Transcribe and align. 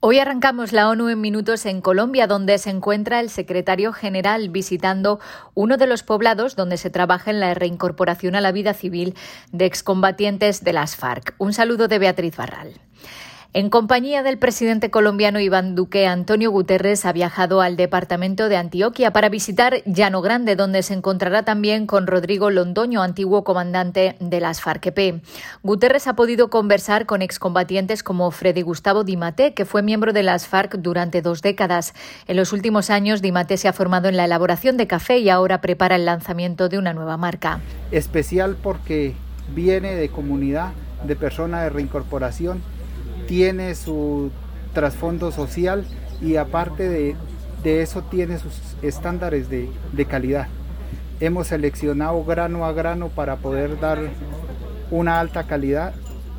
Hoy 0.00 0.20
arrancamos 0.20 0.72
la 0.72 0.88
ONU 0.88 1.08
en 1.08 1.20
minutos 1.20 1.66
en 1.66 1.80
Colombia, 1.80 2.28
donde 2.28 2.56
se 2.58 2.70
encuentra 2.70 3.18
el 3.18 3.30
secretario 3.30 3.92
general 3.92 4.48
visitando 4.48 5.18
uno 5.54 5.76
de 5.76 5.88
los 5.88 6.04
poblados 6.04 6.54
donde 6.54 6.76
se 6.76 6.88
trabaja 6.88 7.32
en 7.32 7.40
la 7.40 7.52
reincorporación 7.52 8.36
a 8.36 8.40
la 8.40 8.52
vida 8.52 8.74
civil 8.74 9.16
de 9.50 9.66
excombatientes 9.66 10.62
de 10.62 10.72
las 10.72 10.94
FARC. 10.94 11.34
Un 11.38 11.52
saludo 11.52 11.88
de 11.88 11.98
Beatriz 11.98 12.36
Barral. 12.36 12.74
En 13.54 13.70
compañía 13.70 14.22
del 14.22 14.36
presidente 14.36 14.90
colombiano 14.90 15.40
Iván 15.40 15.74
Duque, 15.74 16.06
Antonio 16.06 16.50
Guterres 16.50 17.06
ha 17.06 17.14
viajado 17.14 17.62
al 17.62 17.78
departamento 17.78 18.50
de 18.50 18.58
Antioquia 18.58 19.10
para 19.10 19.30
visitar 19.30 19.82
Llano 19.86 20.20
Grande, 20.20 20.54
donde 20.54 20.82
se 20.82 20.92
encontrará 20.92 21.44
también 21.44 21.86
con 21.86 22.06
Rodrigo 22.06 22.50
Londoño, 22.50 23.02
antiguo 23.02 23.44
comandante 23.44 24.16
de 24.20 24.40
las 24.40 24.60
FARC-EP. 24.60 25.22
Guterres 25.62 26.06
ha 26.08 26.14
podido 26.14 26.50
conversar 26.50 27.06
con 27.06 27.22
excombatientes 27.22 28.02
como 28.02 28.30
Freddy 28.32 28.60
Gustavo 28.60 29.02
Dimate, 29.02 29.54
que 29.54 29.64
fue 29.64 29.80
miembro 29.82 30.12
de 30.12 30.24
las 30.24 30.46
FARC 30.46 30.76
durante 30.76 31.22
dos 31.22 31.40
décadas. 31.40 31.94
En 32.26 32.36
los 32.36 32.52
últimos 32.52 32.90
años, 32.90 33.22
Dimate 33.22 33.56
se 33.56 33.66
ha 33.66 33.72
formado 33.72 34.10
en 34.10 34.18
la 34.18 34.26
elaboración 34.26 34.76
de 34.76 34.86
café 34.86 35.20
y 35.20 35.30
ahora 35.30 35.62
prepara 35.62 35.96
el 35.96 36.04
lanzamiento 36.04 36.68
de 36.68 36.76
una 36.76 36.92
nueva 36.92 37.16
marca. 37.16 37.60
Especial 37.92 38.58
porque 38.62 39.14
viene 39.54 39.94
de 39.94 40.10
comunidad, 40.10 40.72
de 41.02 41.16
personas 41.16 41.62
de 41.62 41.70
reincorporación 41.70 42.60
tiene 43.28 43.74
su 43.74 44.30
trasfondo 44.72 45.30
social 45.30 45.84
y 46.20 46.36
aparte 46.36 46.88
de, 46.88 47.16
eso 47.62 48.02
tiene 48.02 48.38
sus 48.38 48.54
estándares 48.80 49.50
de, 49.50 49.68
de 49.92 50.04
calidad. 50.06 50.48
Hemos 51.20 51.48
seleccionado 51.48 52.24
grano 52.24 52.64
a 52.64 52.72
grano 52.72 53.08
para 53.08 53.36
poder 53.36 53.78
dar 53.78 53.98
una 54.90 55.20
alta 55.20 55.44
calidad 55.44 55.92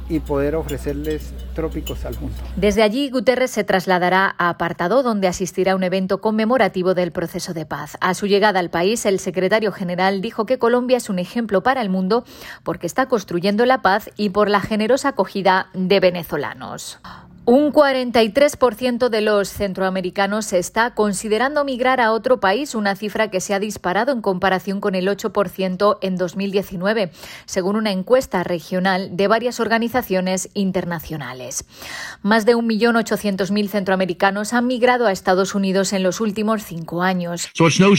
y 0.09 0.19
poder 0.19 0.55
ofrecerles 0.55 1.33
trópicos 1.53 2.03
al 2.03 2.19
mundo. 2.19 2.35
Desde 2.55 2.81
allí, 2.81 3.09
Guterres 3.09 3.51
se 3.51 3.63
trasladará 3.63 4.35
a 4.37 4.49
Apartado, 4.49 5.03
donde 5.03 5.27
asistirá 5.27 5.73
a 5.73 5.75
un 5.75 5.83
evento 5.83 6.19
conmemorativo 6.19 6.95
del 6.95 7.11
proceso 7.11 7.53
de 7.53 7.65
paz. 7.65 7.95
A 8.01 8.13
su 8.15 8.25
llegada 8.25 8.59
al 8.59 8.71
país, 8.71 9.05
el 9.05 9.19
secretario 9.19 9.71
general 9.71 10.21
dijo 10.21 10.45
que 10.45 10.57
Colombia 10.57 10.97
es 10.97 11.09
un 11.09 11.19
ejemplo 11.19 11.63
para 11.63 11.81
el 11.81 11.89
mundo 11.89 12.25
porque 12.63 12.87
está 12.87 13.07
construyendo 13.07 13.65
la 13.65 13.81
paz 13.81 14.09
y 14.17 14.29
por 14.29 14.49
la 14.49 14.59
generosa 14.59 15.09
acogida 15.09 15.67
de 15.73 15.99
venezolanos. 15.99 16.99
Un 17.51 17.73
43% 17.73 19.09
de 19.09 19.21
los 19.21 19.49
centroamericanos 19.49 20.53
está 20.53 20.93
considerando 20.93 21.65
migrar 21.65 21.99
a 21.99 22.11
otro 22.11 22.39
país, 22.39 22.75
una 22.75 22.95
cifra 22.95 23.31
que 23.31 23.41
se 23.41 23.55
ha 23.55 23.59
disparado 23.59 24.11
en 24.11 24.21
comparación 24.21 24.79
con 24.79 24.93
el 24.93 25.07
8% 25.07 25.97
en 26.03 26.15
2019, 26.15 27.11
según 27.47 27.75
una 27.75 27.91
encuesta 27.91 28.43
regional 28.43 29.17
de 29.17 29.27
varias 29.27 29.59
organizaciones 29.59 30.51
internacionales. 30.53 31.65
Más 32.21 32.45
de 32.45 32.55
1.800.000 32.55 33.67
centroamericanos 33.67 34.53
han 34.53 34.67
migrado 34.67 35.07
a 35.07 35.11
Estados 35.11 35.55
Unidos 35.55 35.91
en 35.91 36.03
los 36.03 36.21
últimos 36.21 36.61
cinco 36.61 37.01
años. 37.01 37.49
No 37.79 37.89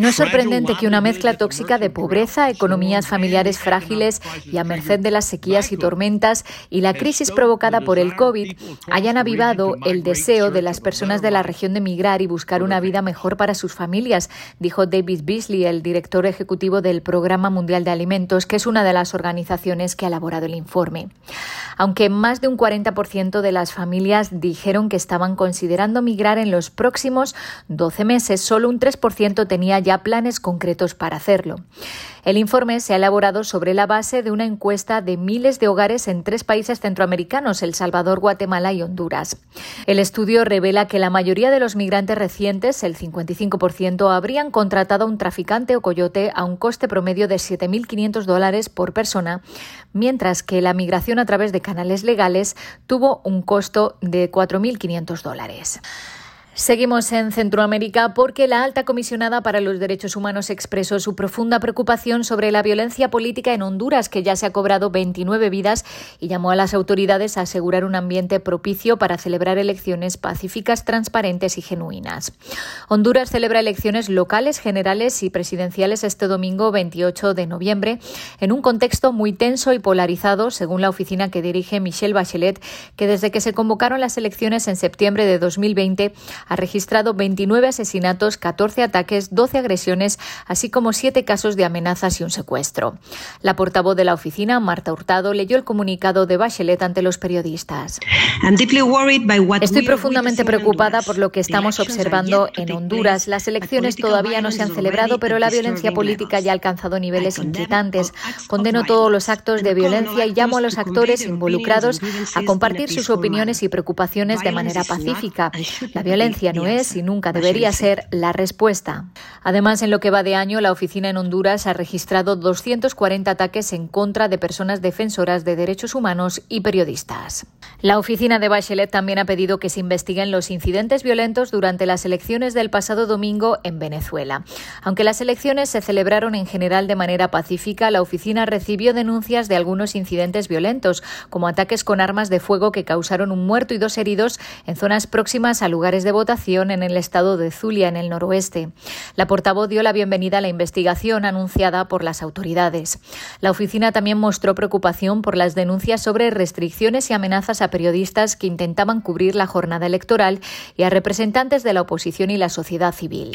es 0.00 0.16
sorprendente 0.16 0.74
que 0.78 0.86
una 0.86 1.00
mezcla 1.00 1.36
tóxica 1.36 1.78
de 1.78 1.90
pobreza, 1.90 2.50
economías 2.50 3.06
familiares 3.06 3.58
frágiles 3.58 4.22
y 4.44 4.56
a 4.56 4.64
merced 4.64 5.00
de 5.00 5.10
las 5.10 5.24
sequías 5.24 5.72
y 5.72 5.76
tormentas 5.76 6.44
y 6.70 6.80
la 6.80 6.94
crisis 6.94 7.30
provocada 7.30 7.80
por 7.80 7.98
el 7.98 8.16
COVID 8.16 8.56
hayan 8.90 9.16
avivado 9.16 9.74
el 9.84 10.02
deseo 10.02 10.50
de 10.50 10.62
las 10.62 10.80
personas 10.80 11.22
de 11.22 11.30
la 11.30 11.42
región 11.42 11.74
de 11.74 11.80
migrar 11.80 12.22
y 12.22 12.26
buscar 12.26 12.62
una 12.62 12.80
vida 12.80 13.02
mejor 13.02 13.36
para 13.36 13.54
sus 13.54 13.74
familias, 13.74 14.30
dijo 14.58 14.86
David 14.86 15.22
Beasley, 15.24 15.64
el 15.64 15.82
director 15.82 16.26
ejecutivo 16.26 16.80
del 16.80 17.02
Programa 17.02 17.50
Mundial 17.50 17.84
de 17.84 17.90
Alimentos, 17.90 18.46
que 18.46 18.56
es 18.56 18.66
una 18.66 18.84
de 18.84 18.92
las 18.92 19.14
organizaciones 19.14 19.96
que 19.96 20.06
ha 20.06 20.08
elaborado 20.08 20.46
el 20.46 20.54
informe. 20.54 21.08
Aunque 21.76 22.08
más 22.08 22.40
de 22.40 22.48
un 22.48 22.56
40% 22.56 23.40
de 23.40 23.52
las 23.52 23.72
familias 23.72 24.40
dijeron 24.40 24.88
que 24.88 24.96
estaban 24.96 25.36
considerando 25.36 26.00
migrar 26.00 26.38
en 26.38 26.50
los 26.50 26.70
próximos 26.70 27.34
12 27.68 28.04
meses, 28.04 28.40
solo 28.40 28.68
un 28.68 28.80
3% 28.80 29.46
tenía 29.46 29.65
ya 29.66 29.98
planes 29.98 30.40
concretos 30.40 30.94
para 30.94 31.16
hacerlo. 31.16 31.56
El 32.24 32.38
informe 32.38 32.80
se 32.80 32.92
ha 32.92 32.96
elaborado 32.96 33.44
sobre 33.44 33.72
la 33.72 33.86
base 33.86 34.24
de 34.24 34.32
una 34.32 34.44
encuesta 34.44 35.00
de 35.00 35.16
miles 35.16 35.60
de 35.60 35.68
hogares 35.68 36.08
en 36.08 36.24
tres 36.24 36.42
países 36.42 36.80
centroamericanos, 36.80 37.62
El 37.62 37.72
Salvador, 37.72 38.18
Guatemala 38.18 38.72
y 38.72 38.82
Honduras. 38.82 39.36
El 39.86 40.00
estudio 40.00 40.44
revela 40.44 40.88
que 40.88 40.98
la 40.98 41.08
mayoría 41.08 41.52
de 41.52 41.60
los 41.60 41.76
migrantes 41.76 42.18
recientes, 42.18 42.82
el 42.82 42.96
55%, 42.96 44.10
habrían 44.12 44.50
contratado 44.50 45.04
a 45.04 45.08
un 45.08 45.18
traficante 45.18 45.76
o 45.76 45.82
coyote 45.82 46.32
a 46.34 46.42
un 46.42 46.56
coste 46.56 46.88
promedio 46.88 47.28
de 47.28 47.36
7.500 47.36 48.24
dólares 48.24 48.68
por 48.70 48.92
persona, 48.92 49.42
mientras 49.92 50.42
que 50.42 50.60
la 50.60 50.74
migración 50.74 51.20
a 51.20 51.26
través 51.26 51.52
de 51.52 51.60
canales 51.60 52.02
legales 52.02 52.56
tuvo 52.88 53.20
un 53.22 53.42
costo 53.42 53.98
de 54.00 54.32
4.500 54.32 55.22
dólares. 55.22 55.80
Seguimos 56.56 57.12
en 57.12 57.32
Centroamérica 57.32 58.14
porque 58.14 58.46
la 58.46 58.64
alta 58.64 58.86
comisionada 58.86 59.42
para 59.42 59.60
los 59.60 59.78
derechos 59.78 60.16
humanos 60.16 60.48
expresó 60.48 60.98
su 61.00 61.14
profunda 61.14 61.60
preocupación 61.60 62.24
sobre 62.24 62.50
la 62.50 62.62
violencia 62.62 63.10
política 63.10 63.52
en 63.52 63.60
Honduras, 63.60 64.08
que 64.08 64.22
ya 64.22 64.36
se 64.36 64.46
ha 64.46 64.54
cobrado 64.54 64.88
29 64.88 65.50
vidas, 65.50 65.84
y 66.18 66.28
llamó 66.28 66.50
a 66.50 66.56
las 66.56 66.72
autoridades 66.72 67.36
a 67.36 67.42
asegurar 67.42 67.84
un 67.84 67.94
ambiente 67.94 68.40
propicio 68.40 68.96
para 68.96 69.18
celebrar 69.18 69.58
elecciones 69.58 70.16
pacíficas, 70.16 70.86
transparentes 70.86 71.58
y 71.58 71.60
genuinas. 71.60 72.32
Honduras 72.88 73.28
celebra 73.28 73.60
elecciones 73.60 74.08
locales, 74.08 74.58
generales 74.58 75.22
y 75.22 75.28
presidenciales 75.28 76.04
este 76.04 76.26
domingo 76.26 76.72
28 76.72 77.34
de 77.34 77.46
noviembre, 77.46 78.00
en 78.40 78.50
un 78.50 78.62
contexto 78.62 79.12
muy 79.12 79.34
tenso 79.34 79.74
y 79.74 79.78
polarizado, 79.78 80.50
según 80.50 80.80
la 80.80 80.88
oficina 80.88 81.30
que 81.30 81.42
dirige 81.42 81.80
Michelle 81.80 82.14
Bachelet, 82.14 82.64
que 82.96 83.06
desde 83.06 83.30
que 83.30 83.42
se 83.42 83.52
convocaron 83.52 84.00
las 84.00 84.16
elecciones 84.16 84.66
en 84.68 84.76
septiembre 84.76 85.26
de 85.26 85.38
2020 85.38 86.14
ha 86.46 86.56
registrado 86.56 87.14
29 87.14 87.68
asesinatos, 87.68 88.36
14 88.36 88.82
ataques, 88.82 89.34
12 89.34 89.58
agresiones, 89.58 90.18
así 90.46 90.70
como 90.70 90.92
7 90.92 91.24
casos 91.24 91.56
de 91.56 91.64
amenazas 91.64 92.20
y 92.20 92.24
un 92.24 92.30
secuestro. 92.30 92.98
La 93.42 93.56
portavoz 93.56 93.96
de 93.96 94.04
la 94.04 94.14
oficina, 94.14 94.60
Marta 94.60 94.92
Hurtado, 94.92 95.32
leyó 95.32 95.56
el 95.56 95.64
comunicado 95.64 96.26
de 96.26 96.36
Bachelet 96.36 96.82
ante 96.82 97.02
los 97.02 97.18
periodistas. 97.18 98.00
Estoy 99.60 99.82
profundamente 99.82 100.44
preocupada 100.44 101.02
por 101.02 101.18
lo 101.18 101.32
que 101.32 101.40
estamos 101.40 101.80
observando 101.80 102.48
en 102.56 102.70
Honduras. 102.72 103.26
Las 103.26 103.48
elecciones 103.48 103.96
todavía 103.96 104.40
no 104.40 104.52
se 104.52 104.62
han 104.62 104.74
celebrado, 104.74 105.18
pero 105.18 105.38
la 105.38 105.50
violencia 105.50 105.92
política 105.92 106.40
ya 106.40 106.52
ha 106.52 106.54
alcanzado 106.54 107.00
niveles 107.00 107.38
inquietantes. 107.38 108.12
Condeno 108.46 108.84
todos 108.84 109.10
los 109.10 109.28
actos 109.28 109.62
de 109.62 109.74
violencia 109.74 110.26
y 110.26 110.32
llamo 110.32 110.58
a 110.58 110.60
los 110.60 110.78
actores 110.78 111.24
involucrados 111.26 112.00
a 112.34 112.42
compartir 112.44 112.90
sus 112.90 113.10
opiniones 113.10 113.62
y 113.62 113.68
preocupaciones 113.68 114.40
de 114.40 114.52
manera 114.52 114.84
pacífica. 114.84 115.50
La 115.92 116.02
violencia 116.02 116.35
no 116.54 116.66
es 116.66 116.96
y 116.96 117.02
nunca 117.02 117.32
debería 117.32 117.72
ser 117.72 118.06
la 118.10 118.32
respuesta. 118.32 119.06
Además, 119.42 119.82
en 119.82 119.90
lo 119.90 120.00
que 120.00 120.10
va 120.10 120.22
de 120.22 120.34
año, 120.34 120.60
la 120.60 120.72
oficina 120.72 121.08
en 121.08 121.16
Honduras 121.16 121.66
ha 121.66 121.72
registrado 121.72 122.36
240 122.36 123.30
ataques 123.30 123.72
en 123.72 123.88
contra 123.88 124.28
de 124.28 124.38
personas 124.38 124.82
defensoras 124.82 125.44
de 125.44 125.56
derechos 125.56 125.94
humanos 125.94 126.42
y 126.48 126.60
periodistas. 126.60 127.46
La 127.80 127.98
oficina 127.98 128.38
de 128.38 128.48
Bachelet 128.48 128.90
también 128.90 129.18
ha 129.18 129.24
pedido 129.24 129.58
que 129.58 129.70
se 129.70 129.80
investiguen 129.80 130.30
los 130.30 130.50
incidentes 130.50 131.02
violentos 131.02 131.50
durante 131.50 131.86
las 131.86 132.04
elecciones 132.04 132.54
del 132.54 132.70
pasado 132.70 133.06
domingo 133.06 133.58
en 133.64 133.78
Venezuela. 133.78 134.44
Aunque 134.82 135.04
las 135.04 135.20
elecciones 135.20 135.70
se 135.70 135.80
celebraron 135.80 136.34
en 136.34 136.46
general 136.46 136.86
de 136.86 136.96
manera 136.96 137.30
pacífica, 137.30 137.90
la 137.90 138.02
oficina 138.02 138.46
recibió 138.46 138.94
denuncias 138.94 139.48
de 139.48 139.56
algunos 139.56 139.94
incidentes 139.94 140.48
violentos, 140.48 141.02
como 141.30 141.48
ataques 141.48 141.84
con 141.84 142.00
armas 142.00 142.30
de 142.30 142.40
fuego 142.40 142.72
que 142.72 142.84
causaron 142.84 143.30
un 143.30 143.46
muerto 143.46 143.74
y 143.74 143.78
dos 143.78 143.98
heridos 143.98 144.38
en 144.66 144.76
zonas 144.76 145.06
próximas 145.06 145.62
a 145.62 145.68
lugares 145.68 146.04
de 146.04 146.12
votación 146.12 146.25
en 146.26 146.82
el 146.82 146.96
estado 146.96 147.36
de 147.36 147.50
Zulia, 147.52 147.88
en 147.88 147.96
el 147.96 148.08
noroeste. 148.08 148.70
La 149.14 149.26
portavoz 149.26 149.68
dio 149.68 149.82
la 149.82 149.92
bienvenida 149.92 150.38
a 150.38 150.40
la 150.40 150.48
investigación 150.48 151.24
anunciada 151.24 151.86
por 151.86 152.02
las 152.02 152.20
autoridades. 152.20 152.98
La 153.40 153.50
oficina 153.50 153.92
también 153.92 154.18
mostró 154.18 154.54
preocupación 154.54 155.22
por 155.22 155.36
las 155.36 155.54
denuncias 155.54 156.02
sobre 156.02 156.30
restricciones 156.30 157.10
y 157.10 157.14
amenazas 157.14 157.62
a 157.62 157.70
periodistas 157.70 158.34
que 158.36 158.48
intentaban 158.48 159.00
cubrir 159.00 159.36
la 159.36 159.46
jornada 159.46 159.86
electoral 159.86 160.40
y 160.76 160.82
a 160.82 160.90
representantes 160.90 161.62
de 161.62 161.72
la 161.72 161.82
oposición 161.82 162.30
y 162.30 162.38
la 162.38 162.48
sociedad 162.48 162.92
civil. 162.92 163.32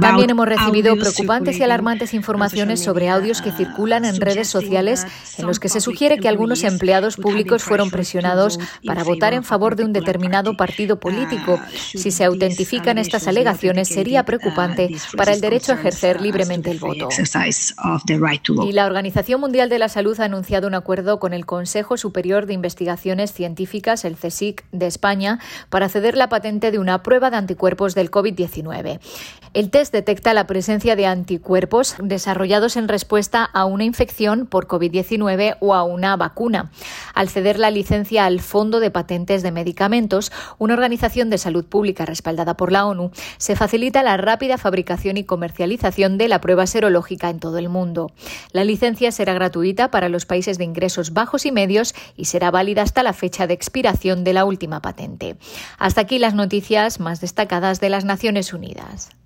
También 0.00 0.30
hemos 0.30 0.48
recibido 0.48 0.96
preocupantes 0.96 1.58
y 1.58 1.62
alarmantes 1.64 2.14
informaciones 2.14 2.82
sobre 2.82 3.08
audios 3.08 3.42
que 3.42 3.50
circulan 3.50 4.04
en 4.04 4.20
redes 4.20 4.48
sociales 4.48 5.06
en 5.38 5.46
los 5.46 5.60
que 5.60 5.68
se 5.68 5.80
sugiere 5.80 6.18
que 6.18 6.28
algunos 6.28 6.64
empleados 6.64 7.16
públicos 7.16 7.62
fueron 7.62 7.90
presionados 7.90 8.58
para 8.84 9.04
votar 9.04 9.34
en 9.34 9.44
favor 9.44 9.76
de 9.76 9.84
un 9.84 9.92
determinado 9.92 10.56
partido 10.56 10.98
político. 10.98 11.60
Si 11.76 12.10
se 12.10 12.24
autentifican 12.24 12.98
estas 12.98 13.26
alegaciones, 13.28 13.88
sería 13.88 14.24
preocupante 14.24 14.94
para 15.16 15.32
el 15.32 15.40
derecho 15.40 15.72
a 15.72 15.76
ejercer 15.76 16.20
libremente 16.20 16.70
el 16.70 16.78
voto. 16.78 17.08
Y 18.64 18.72
la 18.72 18.86
Organización 18.86 19.40
Mundial 19.40 19.68
de 19.68 19.78
la 19.78 19.88
Salud 19.88 20.18
ha 20.20 20.24
anunciado 20.24 20.66
un 20.66 20.74
acuerdo 20.74 21.18
con 21.18 21.32
el 21.32 21.46
Consejo 21.46 21.96
Superior 21.96 22.46
de 22.46 22.54
Investigaciones 22.54 23.32
Científicas, 23.32 24.04
el 24.04 24.16
CSIC 24.16 24.64
de 24.72 24.86
España, 24.86 25.38
para 25.70 25.88
ceder 25.88 26.16
la 26.16 26.28
patente 26.28 26.70
de 26.70 26.78
una 26.78 27.02
prueba 27.02 27.30
de 27.30 27.36
anticuerpos 27.36 27.94
del 27.94 28.10
COVID-19. 28.10 29.00
El 29.54 29.70
test 29.70 29.92
detecta 29.92 30.34
la 30.34 30.46
presencia 30.46 30.96
de 30.96 31.06
anticuerpos 31.06 31.96
desarrollados 31.98 32.76
en 32.76 32.88
respuesta 32.88 33.44
a 33.44 33.64
una 33.64 33.84
infección 33.84 34.46
por 34.46 34.66
COVID-19 34.96 35.56
o 35.60 35.74
a 35.74 35.82
una 35.84 36.16
vacuna. 36.16 36.70
Al 37.14 37.28
ceder 37.28 37.58
la 37.58 37.70
licencia 37.70 38.24
al 38.26 38.40
Fondo 38.40 38.80
de 38.80 38.90
Patentes 38.90 39.42
de 39.42 39.52
Medicamentos, 39.52 40.32
una 40.58 40.74
organización 40.74 41.30
de 41.30 41.38
salud 41.38 41.64
pública 41.64 42.04
respaldada 42.04 42.56
por 42.56 42.72
la 42.72 42.86
ONU, 42.86 43.10
se 43.38 43.56
facilita 43.56 44.02
la 44.02 44.16
rápida 44.16 44.58
fabricación 44.58 45.16
y 45.16 45.24
comercialización 45.24 46.18
de 46.18 46.28
la 46.28 46.40
prueba 46.40 46.66
serológica 46.66 47.30
en 47.30 47.40
todo 47.40 47.58
el 47.58 47.68
mundo. 47.68 48.12
La 48.52 48.64
licencia 48.64 49.12
será 49.12 49.34
gratuita 49.34 49.90
para 49.90 50.08
los 50.08 50.26
países 50.26 50.58
de 50.58 50.64
ingresos 50.64 51.12
bajos 51.12 51.46
y 51.46 51.52
medios 51.52 51.94
y 52.16 52.26
será 52.26 52.50
válida 52.50 52.82
hasta 52.82 53.02
la 53.02 53.12
fecha 53.12 53.46
de 53.46 53.54
expiración 53.54 54.24
de 54.24 54.32
la 54.32 54.44
última 54.44 54.80
patente. 54.80 55.36
Hasta 55.78 56.02
aquí 56.02 56.18
las 56.18 56.34
noticias 56.34 57.00
más 57.00 57.20
destacadas 57.20 57.80
de 57.80 57.90
las 57.90 58.04
Naciones 58.04 58.52
Unidas. 58.52 59.16